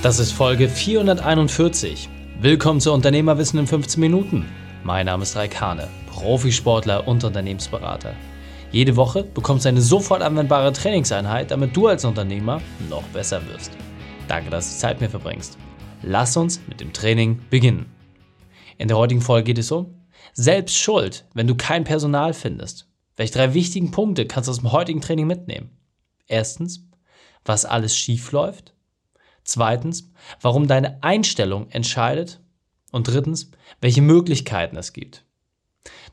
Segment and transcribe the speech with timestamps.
[0.00, 2.08] Das ist Folge 441.
[2.40, 4.46] Willkommen zu Unternehmerwissen in 15 Minuten.
[4.84, 8.14] Mein Name ist Raik Hane, Profisportler und Unternehmensberater.
[8.70, 13.72] Jede Woche bekommst du eine sofort anwendbare Trainingseinheit, damit du als Unternehmer noch besser wirst.
[14.28, 15.58] Danke, dass du Zeit mit mir verbringst.
[16.04, 17.86] Lass uns mit dem Training beginnen.
[18.76, 19.96] In der heutigen Folge geht es um
[20.32, 22.88] Selbst Schuld, wenn du kein Personal findest.
[23.16, 25.70] Welche drei wichtigen Punkte kannst du aus dem heutigen Training mitnehmen?
[26.28, 26.86] Erstens,
[27.44, 28.74] was alles schief läuft.
[29.48, 30.12] Zweitens,
[30.42, 32.38] warum deine Einstellung entscheidet.
[32.92, 33.50] Und drittens,
[33.80, 35.24] welche Möglichkeiten es gibt.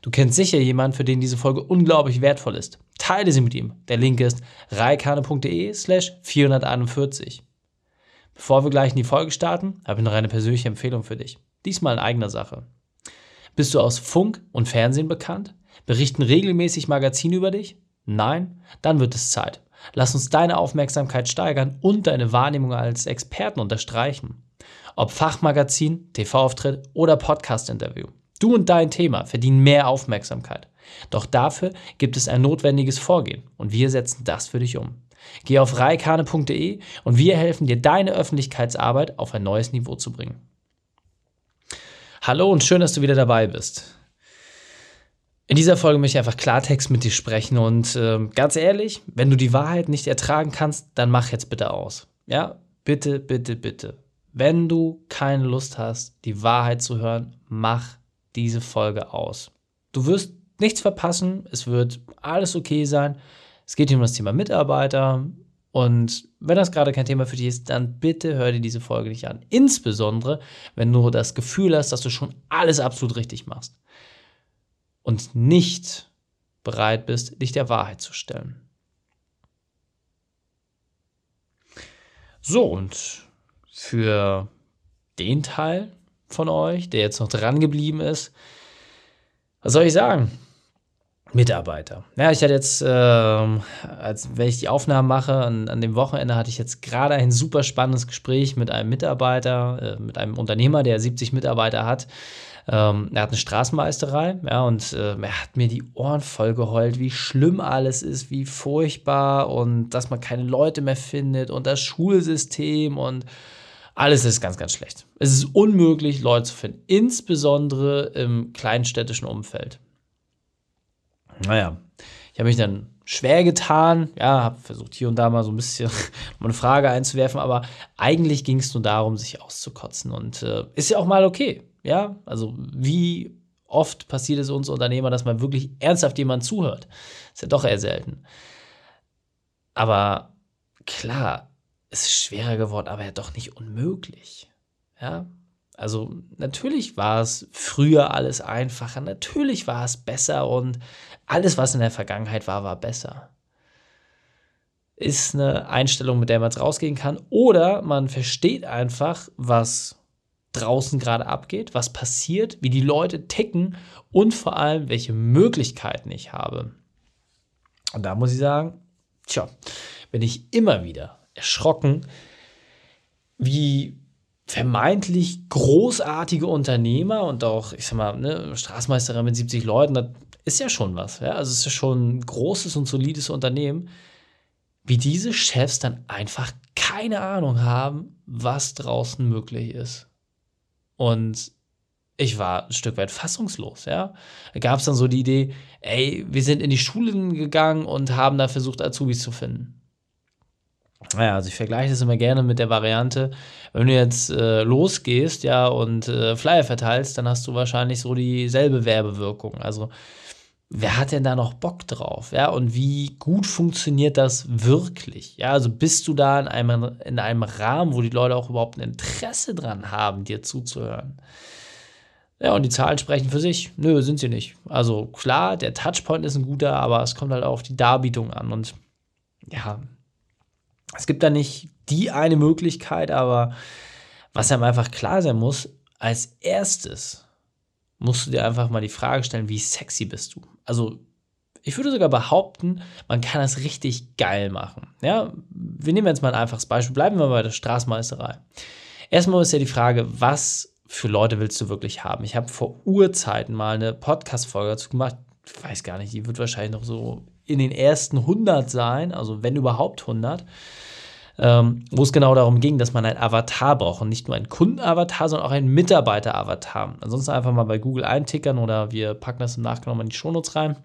[0.00, 2.78] Du kennst sicher jemanden, für den diese Folge unglaublich wertvoll ist.
[2.98, 3.74] Teile sie mit ihm.
[3.88, 7.42] Der Link ist reikane.de slash 441.
[8.32, 11.38] Bevor wir gleich in die Folge starten, habe ich noch eine persönliche Empfehlung für dich.
[11.66, 12.66] Diesmal in eigener Sache.
[13.54, 15.54] Bist du aus Funk und Fernsehen bekannt?
[15.84, 17.76] Berichten regelmäßig Magazine über dich?
[18.06, 18.62] Nein?
[18.80, 19.60] Dann wird es Zeit.
[19.94, 24.42] Lass uns deine Aufmerksamkeit steigern und deine Wahrnehmung als Experten unterstreichen.
[24.96, 28.06] Ob Fachmagazin, TV-Auftritt oder Podcast-Interview.
[28.40, 30.68] Du und dein Thema verdienen mehr Aufmerksamkeit.
[31.10, 34.94] Doch dafür gibt es ein notwendiges Vorgehen und wir setzen das für dich um.
[35.44, 40.40] Geh auf reikane.de und wir helfen dir, deine Öffentlichkeitsarbeit auf ein neues Niveau zu bringen.
[42.22, 43.96] Hallo und schön, dass du wieder dabei bist.
[45.48, 49.30] In dieser Folge möchte ich einfach Klartext mit dir sprechen und äh, ganz ehrlich, wenn
[49.30, 52.08] du die Wahrheit nicht ertragen kannst, dann mach jetzt bitte aus.
[52.26, 53.98] Ja, bitte, bitte, bitte.
[54.32, 57.96] Wenn du keine Lust hast, die Wahrheit zu hören, mach
[58.34, 59.52] diese Folge aus.
[59.92, 63.16] Du wirst nichts verpassen, es wird alles okay sein.
[63.64, 65.26] Es geht hier um das Thema Mitarbeiter
[65.70, 69.10] und wenn das gerade kein Thema für dich ist, dann bitte hör dir diese Folge
[69.10, 69.44] nicht an.
[69.48, 70.40] Insbesondere,
[70.74, 73.76] wenn du das Gefühl hast, dass du schon alles absolut richtig machst
[75.06, 76.10] und nicht
[76.64, 78.60] bereit bist, dich der Wahrheit zu stellen.
[82.40, 83.24] So, und
[83.72, 84.48] für
[85.20, 85.92] den Teil
[86.26, 88.32] von euch, der jetzt noch dran geblieben ist,
[89.62, 90.32] was soll ich sagen?
[91.32, 92.02] Mitarbeiter.
[92.16, 96.34] Ja, ich hatte jetzt, äh, als wenn ich die Aufnahmen mache, an, an dem Wochenende
[96.34, 100.82] hatte ich jetzt gerade ein super spannendes Gespräch mit einem Mitarbeiter, äh, mit einem Unternehmer,
[100.82, 102.08] der 70 Mitarbeiter hat.
[102.68, 106.98] Ähm, er hat eine Straßenmeisterei, ja, und äh, er hat mir die Ohren voll geheult,
[106.98, 111.80] wie schlimm alles ist, wie furchtbar und dass man keine Leute mehr findet und das
[111.80, 113.24] Schulsystem und
[113.94, 115.06] alles ist ganz, ganz schlecht.
[115.20, 119.78] Es ist unmöglich, Leute zu finden, insbesondere im kleinstädtischen Umfeld.
[121.46, 121.76] Naja,
[122.32, 125.56] ich habe mich dann schwer getan, ja, habe versucht hier und da mal so ein
[125.56, 125.90] bisschen
[126.40, 127.62] eine Frage einzuwerfen, aber
[127.96, 131.62] eigentlich ging es nur darum, sich auszukotzen und äh, ist ja auch mal okay.
[131.86, 136.88] Ja, also wie oft passiert es uns Unternehmer, dass man wirklich ernsthaft jemand zuhört?
[137.32, 138.24] Ist ja doch eher selten.
[139.74, 140.34] Aber
[140.84, 141.48] klar,
[141.90, 144.50] es ist schwerer geworden, aber ja doch nicht unmöglich.
[145.00, 145.26] Ja,
[145.76, 150.80] also natürlich war es früher alles einfacher, natürlich war es besser und
[151.26, 153.30] alles, was in der Vergangenheit war, war besser.
[154.96, 157.20] Ist eine Einstellung, mit der man jetzt rausgehen kann.
[157.28, 159.95] Oder man versteht einfach, was
[160.56, 163.76] draußen gerade abgeht, was passiert, wie die Leute ticken
[164.10, 166.74] und vor allem, welche Möglichkeiten ich habe.
[167.92, 168.80] Und da muss ich sagen,
[169.26, 169.48] tja,
[170.10, 172.06] bin ich immer wieder erschrocken,
[173.38, 173.98] wie
[174.46, 180.06] vermeintlich großartige Unternehmer und auch, ich sag mal, ne, Straßenmeisterin mit 70 Leuten, das
[180.44, 181.20] ist ja schon was.
[181.20, 181.32] Ja?
[181.32, 183.88] Also es ist ja schon ein großes und solides Unternehmen,
[184.84, 190.08] wie diese Chefs dann einfach keine Ahnung haben, was draußen möglich ist.
[190.96, 191.52] Und
[192.16, 194.14] ich war ein Stück weit fassungslos, ja.
[194.54, 198.16] Da gab es dann so die Idee, ey, wir sind in die Schulen gegangen und
[198.16, 199.80] haben da versucht, Azubis zu finden.
[201.14, 203.30] Naja, also ich vergleiche das immer gerne mit der Variante,
[203.72, 208.14] wenn du jetzt äh, losgehst, ja, und äh, Flyer verteilst, dann hast du wahrscheinlich so
[208.14, 209.56] dieselbe Werbewirkung.
[209.58, 209.90] Also,
[210.68, 212.32] wer hat denn da noch Bock drauf?
[212.32, 215.36] Ja, und wie gut funktioniert das wirklich?
[215.36, 218.76] Ja, also bist du da in einem, in einem Rahmen, wo die Leute auch überhaupt
[218.76, 221.20] ein Interesse dran haben, dir zuzuhören?
[222.38, 223.72] Ja, und die Zahlen sprechen für sich.
[223.76, 224.56] Nö, sind sie nicht.
[224.68, 228.30] Also klar, der Touchpoint ist ein guter, aber es kommt halt auch auf die Darbietung
[228.30, 228.52] an.
[228.52, 228.74] Und
[229.50, 229.80] ja,
[230.94, 233.54] es gibt da nicht die eine Möglichkeit, aber
[234.34, 235.68] was einem einfach klar sein muss,
[235.98, 237.24] als erstes
[237.98, 240.42] musst du dir einfach mal die Frage stellen, wie sexy bist du?
[240.66, 240.98] Also,
[241.62, 244.88] ich würde sogar behaupten, man kann das richtig geil machen.
[245.00, 246.94] Ja, wir nehmen jetzt mal ein einfaches Beispiel.
[246.94, 248.38] Bleiben wir bei der Straßenmeisterei.
[249.10, 252.24] Erstmal ist ja die Frage, was für Leute willst du wirklich haben?
[252.24, 255.16] Ich habe vor Urzeiten mal eine Podcast-Folge dazu gemacht.
[255.44, 259.42] Ich weiß gar nicht, die wird wahrscheinlich noch so in den ersten 100 sein, also
[259.42, 260.44] wenn überhaupt 100.
[261.38, 264.48] ähm, wo es genau darum ging, dass man ein Avatar braucht und nicht nur ein
[264.48, 266.94] Kundenavatar, sondern auch ein Mitarbeiter-Avatar.
[267.00, 270.56] Ansonsten einfach mal bei Google eintickern oder wir packen das im Nachgang in die Shownotes
[270.56, 270.76] rein.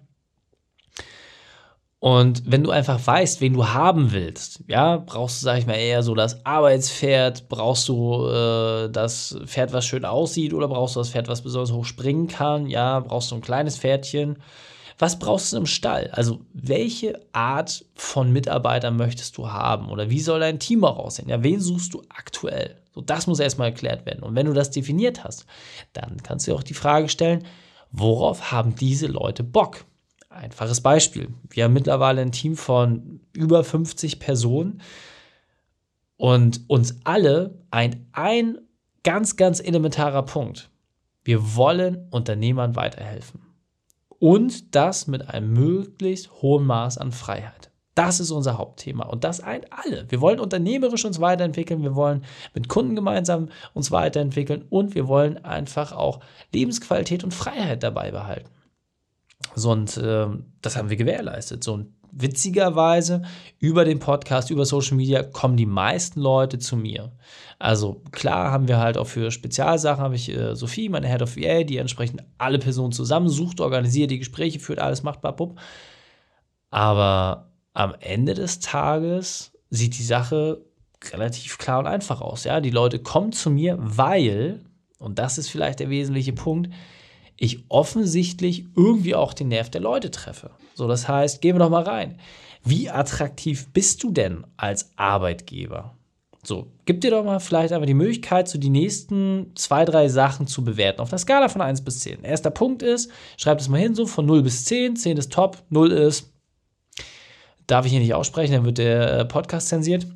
[2.02, 5.74] Und wenn du einfach weißt, wen du haben willst, ja, brauchst du, sag ich mal,
[5.74, 11.00] eher so das Arbeitspferd, brauchst du äh, das Pferd, was schön aussieht, oder brauchst du
[11.00, 14.38] das Pferd, was besonders hoch springen kann, ja, brauchst du ein kleines Pferdchen.
[14.98, 16.10] Was brauchst du im Stall?
[16.12, 19.88] Also, welche Art von Mitarbeitern möchtest du haben?
[19.88, 21.28] Oder wie soll dein Team auch aussehen?
[21.28, 22.76] Ja, wen suchst du aktuell?
[22.94, 24.22] So, das muss erstmal erklärt werden.
[24.22, 25.46] Und wenn du das definiert hast,
[25.92, 27.44] dann kannst du auch die Frage stellen,
[27.90, 29.84] worauf haben diese Leute Bock?
[30.28, 31.28] Einfaches Beispiel.
[31.50, 34.80] Wir haben mittlerweile ein Team von über 50 Personen
[36.16, 38.58] und uns alle ein, ein
[39.04, 40.70] ganz, ganz elementarer Punkt.
[41.24, 43.40] Wir wollen Unternehmern weiterhelfen.
[44.22, 47.72] Und das mit einem möglichst hohen Maß an Freiheit.
[47.96, 50.08] Das ist unser Hauptthema und das eint alle.
[50.10, 52.24] Wir wollen unternehmerisch uns weiterentwickeln, wir wollen
[52.54, 56.20] mit Kunden gemeinsam uns weiterentwickeln und wir wollen einfach auch
[56.52, 58.48] Lebensqualität und Freiheit dabei behalten.
[59.56, 60.28] So, und äh,
[60.60, 61.64] das haben wir gewährleistet.
[61.64, 63.22] So, und witzigerweise
[63.58, 67.10] über den Podcast, über Social Media kommen die meisten Leute zu mir.
[67.58, 71.36] Also klar haben wir halt auch für Spezialsachen, habe ich äh, Sophie, meine Head of
[71.36, 75.58] VA, die entsprechend alle Personen zusammensucht, organisiert die Gespräche, führt alles, macht, babup.
[76.70, 80.64] Aber am Ende des Tages sieht die Sache
[81.12, 82.44] relativ klar und einfach aus.
[82.44, 84.60] Ja, die Leute kommen zu mir, weil,
[84.98, 86.68] und das ist vielleicht der wesentliche Punkt,
[87.42, 90.52] ich offensichtlich irgendwie auch den Nerv der Leute treffe.
[90.74, 92.20] So, das heißt, gehen wir doch mal rein.
[92.62, 95.96] Wie attraktiv bist du denn als Arbeitgeber?
[96.44, 100.46] So, gib dir doch mal vielleicht einfach die Möglichkeit, so die nächsten zwei, drei Sachen
[100.46, 102.22] zu bewerten auf einer Skala von 1 bis 10.
[102.22, 104.94] Erster Punkt ist, schreib das mal hin, so von 0 bis 10.
[104.94, 106.30] 10 ist top, 0 ist,
[107.66, 110.06] darf ich hier nicht aussprechen, dann wird der äh, Podcast zensiert.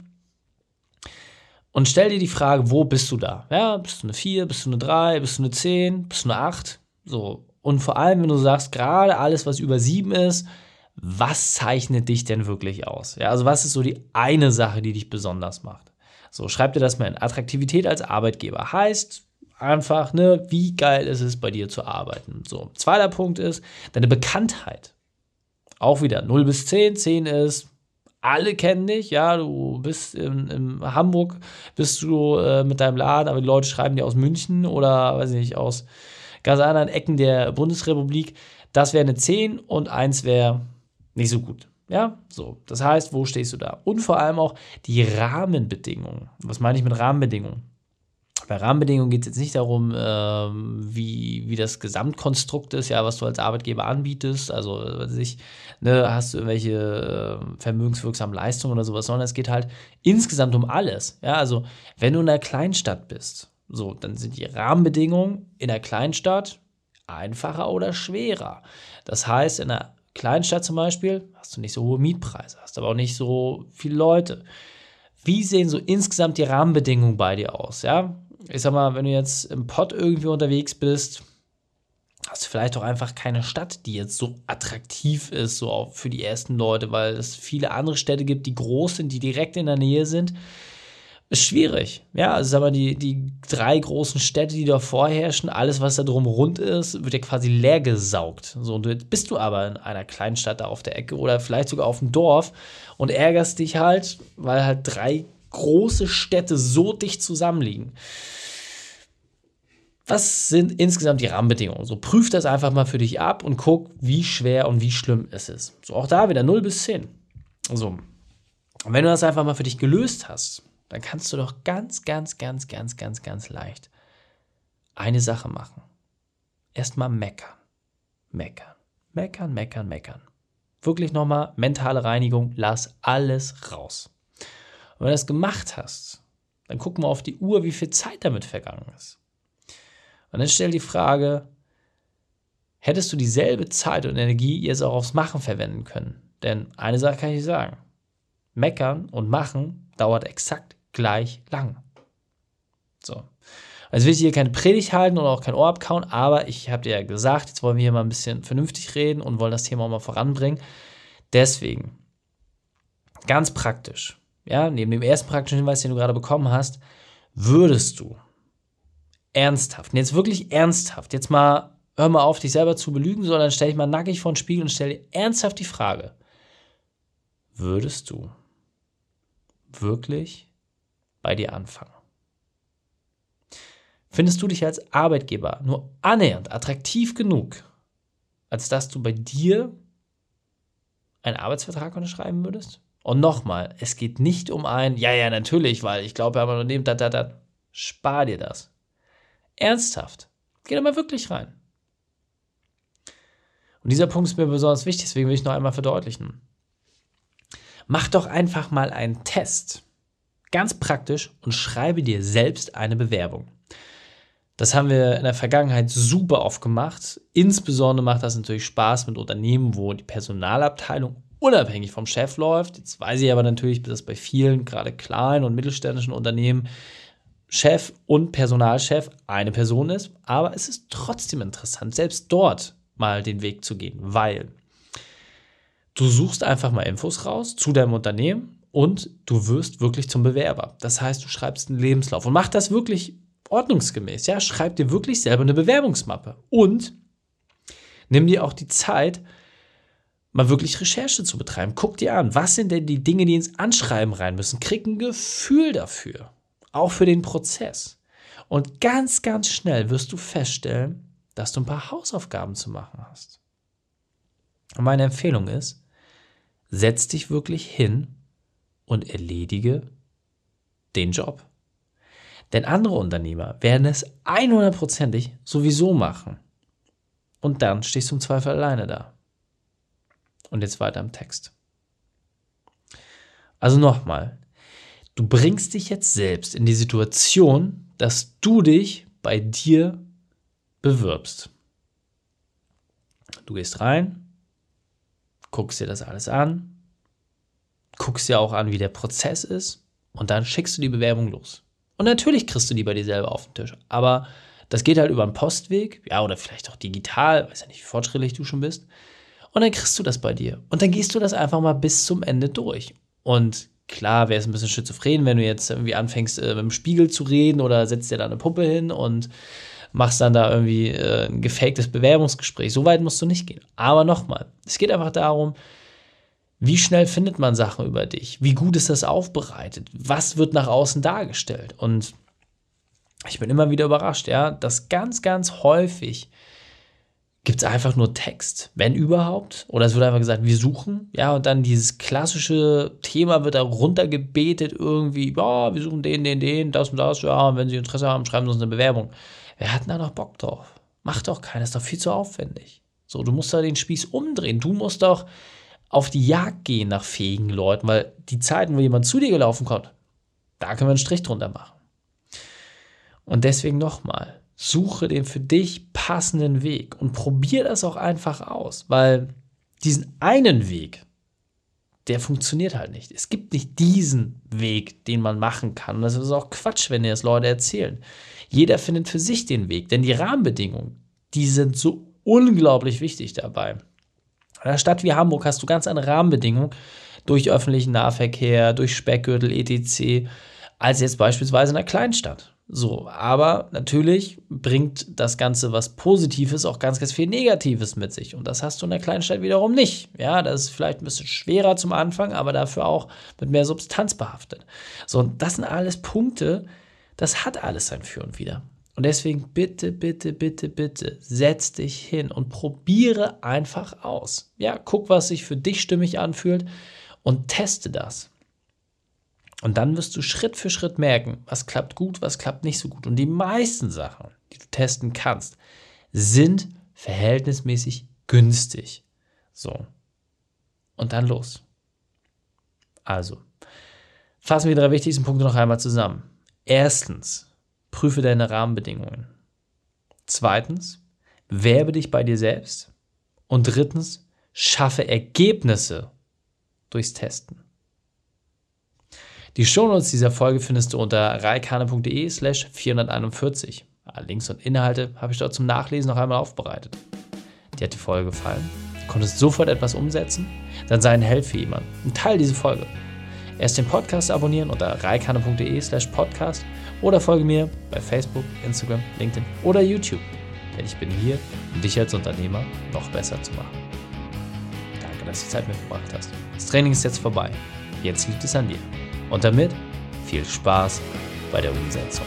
[1.72, 3.48] Und stell dir die Frage, wo bist du da?
[3.50, 6.30] Ja, bist du eine 4, bist du eine 3, bist du eine 10, bist du
[6.30, 6.78] eine 8?
[7.06, 7.46] So.
[7.62, 10.46] Und vor allem, wenn du sagst, gerade alles, was über sieben ist,
[10.94, 13.16] was zeichnet dich denn wirklich aus?
[13.16, 15.92] Ja, also was ist so die eine Sache, die dich besonders macht?
[16.30, 17.20] So, schreib dir das mal in.
[17.20, 19.22] Attraktivität als Arbeitgeber heißt
[19.58, 22.42] einfach, ne, wie geil ist es, bei dir zu arbeiten?
[22.46, 23.62] So, zweiter Punkt ist
[23.92, 24.94] deine Bekanntheit.
[25.78, 26.96] Auch wieder 0 bis 10.
[26.96, 27.68] 10 ist,
[28.20, 31.36] alle kennen dich, ja, du bist in, in Hamburg,
[31.74, 35.30] bist du äh, mit deinem Laden, aber die Leute schreiben dir aus München oder, weiß
[35.30, 35.84] ich nicht, aus
[36.46, 38.34] ganz anderen Ecken der Bundesrepublik.
[38.72, 40.62] Das wäre eine 10 und 1 wäre
[41.14, 41.68] nicht so gut.
[41.88, 42.58] Ja, so.
[42.66, 43.80] Das heißt, wo stehst du da?
[43.84, 44.54] Und vor allem auch
[44.86, 46.30] die Rahmenbedingungen.
[46.38, 47.62] Was meine ich mit Rahmenbedingungen?
[48.48, 53.16] Bei Rahmenbedingungen geht es jetzt nicht darum, ähm, wie, wie das Gesamtkonstrukt ist, ja, was
[53.16, 54.52] du als Arbeitgeber anbietest.
[54.52, 55.38] Also, was ich,
[55.80, 59.68] ne, hast du irgendwelche äh, vermögenswirksamen Leistungen oder sowas, sondern es geht halt
[60.02, 61.18] insgesamt um alles.
[61.22, 61.64] Ja, also,
[61.98, 66.60] wenn du in einer Kleinstadt bist, so, dann sind die Rahmenbedingungen in der Kleinstadt
[67.06, 68.62] einfacher oder schwerer.
[69.04, 72.88] Das heißt, in einer Kleinstadt zum Beispiel hast du nicht so hohe Mietpreise, hast aber
[72.88, 74.44] auch nicht so viele Leute.
[75.24, 77.82] Wie sehen so insgesamt die Rahmenbedingungen bei dir aus?
[77.82, 78.16] Ja,
[78.48, 81.22] ich sag mal, wenn du jetzt im Pott irgendwie unterwegs bist,
[82.28, 86.10] hast du vielleicht auch einfach keine Stadt, die jetzt so attraktiv ist, so auch für
[86.10, 89.66] die ersten Leute, weil es viele andere Städte gibt, die groß sind, die direkt in
[89.66, 90.32] der Nähe sind
[91.28, 92.06] ist schwierig.
[92.12, 96.04] Ja, also sag mal, die, die drei großen Städte, die da vorherrschen, alles, was da
[96.04, 98.56] drum rund ist, wird ja quasi leer gesaugt.
[98.60, 101.40] So, und jetzt bist du aber in einer kleinen Stadt da auf der Ecke oder
[101.40, 102.52] vielleicht sogar auf dem Dorf
[102.96, 107.92] und ärgerst dich halt, weil halt drei große Städte so dicht zusammenliegen.
[110.06, 111.84] Was sind insgesamt die Rahmenbedingungen?
[111.84, 115.26] So, prüf das einfach mal für dich ab und guck, wie schwer und wie schlimm
[115.32, 115.74] es ist.
[115.84, 117.08] So, auch da wieder 0 bis 10.
[117.72, 117.98] So.
[118.84, 122.02] Und wenn du das einfach mal für dich gelöst hast, dann kannst du doch ganz,
[122.02, 123.90] ganz, ganz, ganz, ganz, ganz leicht
[124.96, 125.82] eine Sache machen.
[126.74, 127.54] Erstmal meckern.
[128.30, 128.74] Meckern.
[129.12, 130.22] Meckern, meckern, meckern.
[130.82, 134.10] Wirklich nochmal mentale Reinigung, lass alles raus.
[134.94, 136.22] Und wenn du das gemacht hast,
[136.68, 139.18] dann guck mal auf die Uhr, wie viel Zeit damit vergangen ist.
[140.32, 141.48] Und dann stell die Frage,
[142.78, 146.34] hättest du dieselbe Zeit und Energie jetzt auch aufs Machen verwenden können?
[146.42, 147.78] Denn eine Sache kann ich sagen.
[148.54, 151.76] Meckern und machen dauert exakt gleich lang.
[153.04, 153.22] So.
[153.90, 156.82] Also will ich hier keine Predigt halten oder auch kein Ohr abkauen, aber ich habe
[156.82, 159.62] dir ja gesagt, jetzt wollen wir hier mal ein bisschen vernünftig reden und wollen das
[159.62, 160.58] Thema auch mal voranbringen.
[161.32, 161.98] Deswegen,
[163.26, 166.80] ganz praktisch, ja, neben dem ersten praktischen Hinweis, den du gerade bekommen hast,
[167.34, 168.16] würdest du
[169.34, 173.50] ernsthaft, und jetzt wirklich ernsthaft, jetzt mal, hör mal auf, dich selber zu belügen, sondern
[173.50, 176.14] stell dich mal nackig vor den Spiegel und stell dir ernsthaft die Frage,
[177.54, 178.30] würdest du
[179.68, 180.46] wirklich
[181.26, 181.90] bei dir anfangen.
[184.10, 187.64] Findest du dich als Arbeitgeber nur annähernd attraktiv genug,
[188.48, 189.74] als dass du bei dir
[191.22, 192.80] einen Arbeitsvertrag unterschreiben würdest?
[193.02, 196.58] Und nochmal, es geht nicht um ein, ja, ja, natürlich, weil ich glaube, haben ein
[196.58, 197.40] Unternehmen, da, da, da.
[197.72, 198.72] Spar dir das.
[199.56, 200.30] Ernsthaft.
[200.62, 201.60] Geh da mal wirklich rein.
[203.82, 206.40] Und dieser Punkt ist mir besonders wichtig, deswegen will ich noch einmal verdeutlichen.
[207.88, 209.85] Mach doch einfach mal einen Test.
[210.52, 213.48] Ganz praktisch und schreibe dir selbst eine Bewerbung.
[214.56, 217.20] Das haben wir in der Vergangenheit super oft gemacht.
[217.34, 222.78] Insbesondere macht das natürlich Spaß mit Unternehmen, wo die Personalabteilung unabhängig vom Chef läuft.
[222.78, 226.68] Jetzt weiß ich aber natürlich, dass bei vielen, gerade kleinen und mittelständischen Unternehmen,
[227.48, 230.12] Chef und Personalchef eine Person ist.
[230.24, 234.48] Aber es ist trotzdem interessant, selbst dort mal den Weg zu gehen, weil
[235.94, 240.76] du suchst einfach mal Infos raus zu deinem Unternehmen und du wirst wirklich zum Bewerber.
[240.80, 243.18] Das heißt, du schreibst einen Lebenslauf und mach das wirklich
[243.48, 244.26] ordnungsgemäß.
[244.26, 246.92] Ja, schreib dir wirklich selber eine Bewerbungsmappe und
[248.10, 249.22] nimm dir auch die Zeit,
[250.32, 251.72] mal wirklich Recherche zu betreiben.
[251.74, 254.60] Guck dir an, was sind denn die Dinge, die ins Anschreiben rein müssen.
[254.60, 256.34] Krieg ein Gefühl dafür,
[256.72, 257.98] auch für den Prozess.
[258.48, 263.40] Und ganz, ganz schnell wirst du feststellen, dass du ein paar Hausaufgaben zu machen hast.
[264.76, 265.82] Und meine Empfehlung ist,
[266.68, 268.15] setz dich wirklich hin
[268.86, 269.82] und erledige
[270.94, 271.44] den Job.
[272.52, 276.38] Denn andere Unternehmer werden es 100%ig sowieso machen.
[277.40, 279.12] Und dann stehst du im Zweifel alleine da.
[280.50, 281.52] Und jetzt weiter im Text.
[283.58, 284.38] Also nochmal,
[285.16, 289.98] du bringst dich jetzt selbst in die Situation, dass du dich bei dir
[290.82, 291.50] bewirbst.
[293.44, 294.28] Du gehst rein,
[295.50, 296.75] guckst dir das alles an,
[297.98, 301.62] guckst dir auch an, wie der Prozess ist und dann schickst du die Bewerbung los.
[301.98, 303.74] Und natürlich kriegst du die bei dir selber auf den Tisch.
[303.88, 304.26] Aber
[304.68, 307.86] das geht halt über einen Postweg, ja, oder vielleicht auch digital, weiß ja nicht, wie
[307.86, 308.86] fortschrittlich du schon bist.
[309.52, 310.62] Und dann kriegst du das bei dir.
[310.68, 312.94] Und dann gehst du das einfach mal bis zum Ende durch.
[313.22, 316.70] Und klar wäre es ein bisschen schizophren, wenn du jetzt irgendwie anfängst, äh, mit dem
[316.70, 319.30] Spiegel zu reden oder setzt dir da eine Puppe hin und
[319.92, 322.72] machst dann da irgendwie äh, ein gefaktes Bewerbungsgespräch.
[322.72, 323.60] So weit musst du nicht gehen.
[323.76, 325.54] Aber nochmal, es geht einfach darum,
[326.58, 328.42] wie schnell findet man Sachen über dich?
[328.42, 329.90] Wie gut ist das aufbereitet?
[329.92, 331.74] Was wird nach außen dargestellt?
[331.76, 332.14] Und
[333.28, 336.30] ich bin immer wieder überrascht, ja, dass ganz, ganz häufig
[337.44, 339.66] gibt es einfach nur Text, wenn überhaupt.
[339.68, 343.62] Oder es wird einfach gesagt, wir suchen, ja, und dann dieses klassische Thema wird da
[343.62, 347.76] runtergebetet irgendwie, ja, wir suchen den, den, den, das und das, ja, und wenn Sie
[347.76, 349.10] Interesse haben, schreiben Sie uns eine Bewerbung.
[349.58, 350.74] Wer hat da noch Bock drauf?
[351.04, 352.82] Macht doch keiner, ist doch viel zu aufwendig.
[353.06, 354.58] So, du musst da den Spieß umdrehen.
[354.58, 355.26] Du musst doch
[355.96, 359.64] auf die Jagd gehen nach fähigen Leuten, weil die Zeiten, wo jemand zu dir gelaufen
[359.64, 359.94] kommt,
[360.58, 361.72] da können wir einen Strich drunter machen.
[363.24, 368.84] Und deswegen nochmal, suche den für dich passenden Weg und probier das auch einfach aus,
[368.88, 369.28] weil
[369.84, 371.06] diesen einen Weg,
[372.08, 373.10] der funktioniert halt nicht.
[373.10, 375.96] Es gibt nicht diesen Weg, den man machen kann.
[375.96, 378.02] Und das ist auch Quatsch, wenn dir das Leute erzählen.
[378.50, 383.78] Jeder findet für sich den Weg, denn die Rahmenbedingungen, die sind so unglaublich wichtig dabei.
[384.66, 386.70] In einer Stadt wie Hamburg hast du ganz andere Rahmenbedingungen
[387.24, 390.28] durch öffentlichen Nahverkehr, durch Speckgürtel, etc.,
[390.80, 392.52] als jetzt beispielsweise in einer Kleinstadt.
[392.66, 398.34] So, aber natürlich bringt das Ganze was Positives auch ganz, ganz viel Negatives mit sich.
[398.34, 400.08] Und das hast du in der Kleinstadt wiederum nicht.
[400.18, 403.06] Ja, das ist vielleicht ein bisschen schwerer zum Anfang, aber dafür auch
[403.40, 404.66] mit mehr Substanz behaftet.
[405.06, 406.66] So, und das sind alles Punkte,
[407.16, 408.62] das hat alles sein Für und Wider.
[408.96, 414.54] Und deswegen bitte, bitte, bitte, bitte, setz dich hin und probiere einfach aus.
[414.56, 416.64] Ja, guck, was sich für dich stimmig anfühlt
[417.22, 418.30] und teste das.
[419.62, 422.88] Und dann wirst du Schritt für Schritt merken, was klappt gut, was klappt nicht so
[422.88, 423.06] gut.
[423.06, 425.58] Und die meisten Sachen, die du testen kannst,
[426.12, 429.04] sind verhältnismäßig günstig.
[429.52, 429.86] So.
[430.96, 431.62] Und dann los.
[433.04, 433.42] Also,
[434.40, 436.22] fassen wir die drei wichtigsten Punkte noch einmal zusammen.
[436.64, 437.45] Erstens,
[437.96, 439.26] prüfe deine Rahmenbedingungen.
[440.26, 441.02] Zweitens,
[441.48, 442.92] werbe dich bei dir selbst.
[443.46, 446.10] Und drittens, schaffe Ergebnisse
[446.90, 447.64] durchs Testen.
[449.56, 453.86] Die Shownotes dieser Folge findest du unter reikane.de slash 441.
[454.26, 456.94] Links und Inhalte habe ich dort zum Nachlesen noch einmal aufbereitet.
[457.78, 458.68] Dir hat die Folge gefallen?
[459.06, 460.46] Du konntest sofort etwas umsetzen?
[460.88, 462.86] Dann sei ein Held für jemanden und teile diese Folge.
[463.58, 466.64] Erst den Podcast abonnieren unter reikane.de slash podcast
[467.02, 470.20] oder folge mir bei Facebook, Instagram, LinkedIn oder YouTube.
[470.76, 471.38] Denn ich bin hier,
[471.74, 473.78] um dich als Unternehmer noch besser zu machen.
[475.00, 476.30] Danke, dass du Zeit mitgebracht hast.
[476.54, 477.50] Das Training ist jetzt vorbei.
[478.02, 478.78] Jetzt liegt es an dir.
[479.30, 479.70] Und damit
[480.26, 481.00] viel Spaß
[481.50, 482.26] bei der Umsetzung.